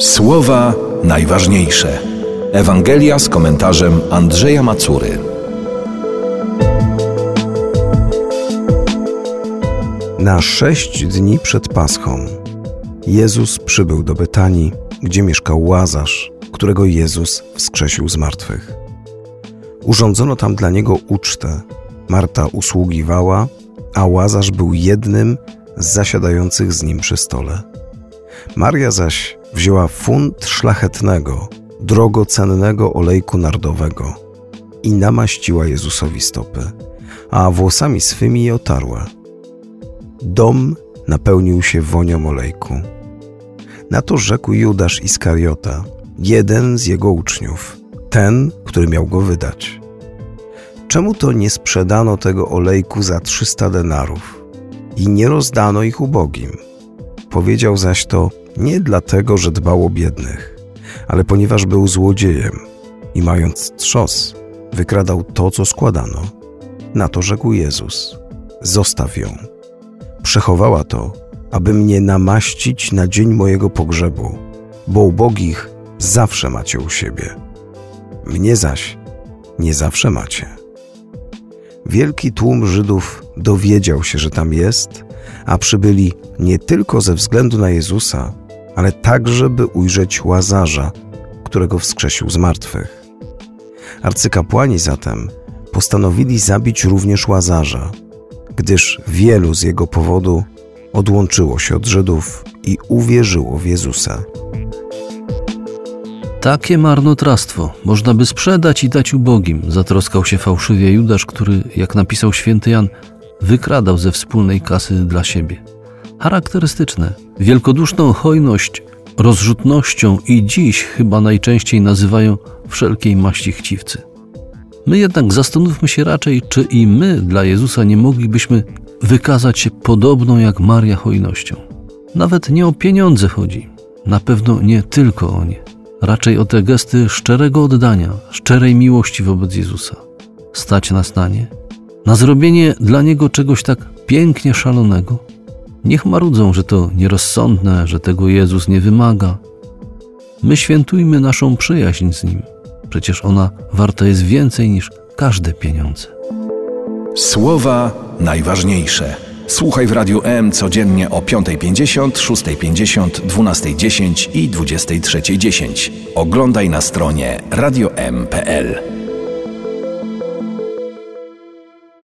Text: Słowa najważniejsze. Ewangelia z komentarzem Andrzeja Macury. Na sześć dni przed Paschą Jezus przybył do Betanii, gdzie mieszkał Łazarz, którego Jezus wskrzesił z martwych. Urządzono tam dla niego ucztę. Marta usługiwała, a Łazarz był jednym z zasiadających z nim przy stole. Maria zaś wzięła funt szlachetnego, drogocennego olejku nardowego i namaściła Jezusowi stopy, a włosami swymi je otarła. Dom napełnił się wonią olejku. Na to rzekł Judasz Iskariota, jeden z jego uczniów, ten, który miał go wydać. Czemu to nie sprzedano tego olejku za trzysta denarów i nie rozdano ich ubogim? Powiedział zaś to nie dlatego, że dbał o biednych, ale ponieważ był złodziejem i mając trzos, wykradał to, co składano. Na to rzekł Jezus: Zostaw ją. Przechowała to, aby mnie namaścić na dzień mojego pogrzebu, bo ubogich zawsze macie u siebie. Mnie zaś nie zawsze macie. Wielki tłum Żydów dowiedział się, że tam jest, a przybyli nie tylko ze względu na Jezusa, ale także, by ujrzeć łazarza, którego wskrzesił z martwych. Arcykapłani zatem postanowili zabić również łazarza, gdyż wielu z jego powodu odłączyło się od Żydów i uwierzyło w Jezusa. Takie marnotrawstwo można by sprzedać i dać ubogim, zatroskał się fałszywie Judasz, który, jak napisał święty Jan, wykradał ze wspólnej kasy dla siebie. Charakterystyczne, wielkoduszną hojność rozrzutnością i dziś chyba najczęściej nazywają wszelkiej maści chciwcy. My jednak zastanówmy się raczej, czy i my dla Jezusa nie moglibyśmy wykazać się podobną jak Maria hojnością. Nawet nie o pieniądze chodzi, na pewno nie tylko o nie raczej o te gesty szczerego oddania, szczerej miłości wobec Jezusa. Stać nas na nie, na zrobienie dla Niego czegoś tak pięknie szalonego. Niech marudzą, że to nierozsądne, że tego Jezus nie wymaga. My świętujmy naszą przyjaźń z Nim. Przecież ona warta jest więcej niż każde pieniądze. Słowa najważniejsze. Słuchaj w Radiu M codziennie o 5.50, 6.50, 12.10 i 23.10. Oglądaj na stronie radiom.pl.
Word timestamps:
Słowa 0.00 0.74
najważniejsze. 1.04 1.98
Ewangelia 2.52 3.18
z 3.18 3.28
komentarzem 3.28 4.00
Andrzeja 4.10 4.62
Macury. 4.62 5.18
Na 10.18 10.40
sześć 10.40 11.06
dni 11.06 11.38
przed 11.38 11.68
Paschą 11.68 12.26
Jezus 13.06 13.58
przybył 13.58 14.02
do 14.02 14.14
Betanii, 14.14 14.72
gdzie 15.02 15.22
mieszkał 15.22 15.64
Łazarz, 15.64 16.30
którego 16.52 16.84
Jezus 16.84 17.42
wskrzesił 17.54 18.08
z 18.08 18.16
martwych. 18.16 18.72
Urządzono 19.82 20.36
tam 20.36 20.54
dla 20.54 20.70
niego 20.70 20.96
ucztę. 21.08 21.60
Marta 22.08 22.46
usługiwała, 22.46 23.48
a 23.94 24.06
Łazarz 24.06 24.50
był 24.50 24.74
jednym 24.74 25.38
z 25.76 25.92
zasiadających 25.92 26.72
z 26.72 26.82
nim 26.82 27.00
przy 27.00 27.16
stole. 27.16 27.62
Maria 28.56 28.90
zaś 28.90 29.39
wzięła 29.54 29.88
funt 29.88 30.44
szlachetnego, 30.44 31.48
drogocennego 31.80 32.92
olejku 32.92 33.38
nardowego 33.38 34.14
i 34.82 34.92
namaściła 34.92 35.66
Jezusowi 35.66 36.20
stopy, 36.20 36.60
a 37.30 37.50
włosami 37.50 38.00
swymi 38.00 38.44
je 38.44 38.54
otarła. 38.54 39.06
Dom 40.22 40.76
napełnił 41.08 41.62
się 41.62 41.80
wonią 41.80 42.28
olejku. 42.28 42.74
Na 43.90 44.02
to 44.02 44.16
rzekł 44.16 44.52
Judasz 44.52 45.02
Iskariota, 45.02 45.84
jeden 46.18 46.78
z 46.78 46.86
jego 46.86 47.10
uczniów, 47.10 47.76
ten, 48.10 48.50
który 48.64 48.88
miał 48.88 49.06
go 49.06 49.20
wydać. 49.20 49.80
Czemu 50.88 51.14
to 51.14 51.32
nie 51.32 51.50
sprzedano 51.50 52.16
tego 52.16 52.48
olejku 52.48 53.02
za 53.02 53.20
trzysta 53.20 53.70
denarów 53.70 54.42
i 54.96 55.08
nie 55.08 55.28
rozdano 55.28 55.82
ich 55.82 56.00
ubogim? 56.00 56.69
Powiedział 57.30 57.76
zaś 57.76 58.06
to 58.06 58.30
nie 58.56 58.80
dlatego, 58.80 59.36
że 59.36 59.50
dbał 59.50 59.86
o 59.86 59.90
biednych, 59.90 60.56
ale 61.08 61.24
ponieważ 61.24 61.66
był 61.66 61.88
złodziejem 61.88 62.60
i 63.14 63.22
mając 63.22 63.72
trzos, 63.76 64.34
wykradał 64.72 65.24
to, 65.24 65.50
co 65.50 65.64
składano. 65.64 66.22
Na 66.94 67.08
to 67.08 67.22
rzekł 67.22 67.52
Jezus: 67.52 68.18
Zostaw 68.62 69.16
ją. 69.16 69.28
Przechowała 70.22 70.84
to, 70.84 71.12
aby 71.50 71.74
mnie 71.74 72.00
namaścić 72.00 72.92
na 72.92 73.08
dzień 73.08 73.34
mojego 73.34 73.70
pogrzebu, 73.70 74.38
bo 74.86 75.00
ubogich 75.00 75.70
zawsze 75.98 76.50
macie 76.50 76.78
u 76.78 76.90
siebie. 76.90 77.34
Mnie 78.26 78.56
zaś 78.56 78.98
nie 79.58 79.74
zawsze 79.74 80.10
macie. 80.10 80.46
Wielki 81.86 82.32
tłum 82.32 82.66
Żydów 82.66 83.22
dowiedział 83.36 84.04
się, 84.04 84.18
że 84.18 84.30
tam 84.30 84.52
jest, 84.52 85.04
a 85.46 85.58
przybyli 85.58 86.12
nie 86.38 86.58
tylko 86.58 87.00
ze 87.00 87.14
względu 87.14 87.58
na 87.58 87.70
Jezusa, 87.70 88.32
ale 88.76 88.92
także, 88.92 89.50
by 89.50 89.66
ujrzeć 89.66 90.24
łazarza, 90.24 90.92
którego 91.44 91.78
wskrzesił 91.78 92.30
z 92.30 92.36
martwych. 92.36 93.02
Arcykapłani 94.02 94.78
zatem 94.78 95.30
postanowili 95.72 96.38
zabić 96.38 96.84
również 96.84 97.28
łazarza, 97.28 97.90
gdyż 98.56 99.00
wielu 99.08 99.54
z 99.54 99.62
jego 99.62 99.86
powodu 99.86 100.44
odłączyło 100.92 101.58
się 101.58 101.76
od 101.76 101.86
Żydów 101.86 102.44
i 102.62 102.78
uwierzyło 102.88 103.58
w 103.58 103.66
Jezusa. 103.66 104.22
Takie 106.40 106.78
marnotrawstwo 106.78 107.72
można 107.84 108.14
by 108.14 108.26
sprzedać 108.26 108.84
i 108.84 108.88
dać 108.88 109.14
ubogim, 109.14 109.62
zatroskał 109.68 110.24
się 110.24 110.38
fałszywie 110.38 110.92
Judasz, 110.92 111.26
który, 111.26 111.62
jak 111.76 111.94
napisał 111.94 112.32
święty 112.32 112.70
Jan, 112.70 112.88
wykradał 113.50 113.98
ze 113.98 114.12
wspólnej 114.12 114.60
kasy 114.60 114.94
dla 114.94 115.24
siebie. 115.24 115.64
Charakterystyczne, 116.18 117.14
wielkoduszną 117.40 118.12
hojność 118.12 118.82
rozrzutnością 119.18 120.18
i 120.26 120.46
dziś 120.46 120.82
chyba 120.82 121.20
najczęściej 121.20 121.80
nazywają 121.80 122.38
wszelkiej 122.68 123.16
maści 123.16 123.52
chciwcy. 123.52 124.02
My 124.86 124.98
jednak 124.98 125.32
zastanówmy 125.32 125.88
się 125.88 126.04
raczej, 126.04 126.42
czy 126.48 126.62
i 126.62 126.86
my 126.86 127.20
dla 127.20 127.44
Jezusa 127.44 127.84
nie 127.84 127.96
moglibyśmy 127.96 128.64
wykazać 129.02 129.58
się 129.58 129.70
podobną 129.70 130.38
jak 130.38 130.60
Maria 130.60 130.96
hojnością. 130.96 131.56
Nawet 132.14 132.50
nie 132.50 132.66
o 132.66 132.72
pieniądze 132.72 133.28
chodzi, 133.28 133.68
na 134.06 134.20
pewno 134.20 134.62
nie 134.62 134.82
tylko 134.82 135.32
o 135.36 135.44
nie 135.44 135.70
raczej 136.02 136.38
o 136.38 136.44
te 136.44 136.62
gesty 136.62 137.08
szczerego 137.08 137.64
oddania, 137.64 138.10
szczerej 138.30 138.74
miłości 138.74 139.22
wobec 139.22 139.54
Jezusa. 139.54 139.96
Stać 140.52 140.90
nas 140.90 141.14
na 141.14 141.28
nie, 141.28 141.46
na 142.06 142.16
zrobienie 142.16 142.74
dla 142.80 143.02
Niego 143.02 143.28
czegoś 143.28 143.62
tak 143.62 143.78
pięknie 144.06 144.54
szalonego. 144.54 145.18
Niech 145.84 146.06
marudzą, 146.06 146.52
że 146.52 146.64
to 146.64 146.90
nierozsądne, 146.96 147.86
że 147.86 148.00
tego 148.00 148.28
Jezus 148.28 148.68
nie 148.68 148.80
wymaga. 148.80 149.38
My 150.42 150.56
świętujmy 150.56 151.20
naszą 151.20 151.56
przyjaźń 151.56 152.12
z 152.12 152.24
Nim. 152.24 152.42
Przecież 152.90 153.24
ona 153.24 153.50
warta 153.72 154.06
jest 154.06 154.22
więcej 154.22 154.70
niż 154.70 154.90
każde 155.16 155.52
pieniądze. 155.52 156.06
Słowa 157.16 157.92
najważniejsze. 158.20 159.16
Słuchaj 159.46 159.86
w 159.86 159.92
Radiu 159.92 160.20
M 160.24 160.52
codziennie 160.52 161.10
o 161.10 161.20
5.50, 161.20 162.10
6.50, 162.10 163.08
12.10 163.08 164.28
i 164.34 164.50
23.10. 164.50 165.90
Oglądaj 166.14 166.68
na 166.70 166.80
stronie 166.80 167.42
radiom.pl. 167.50 168.99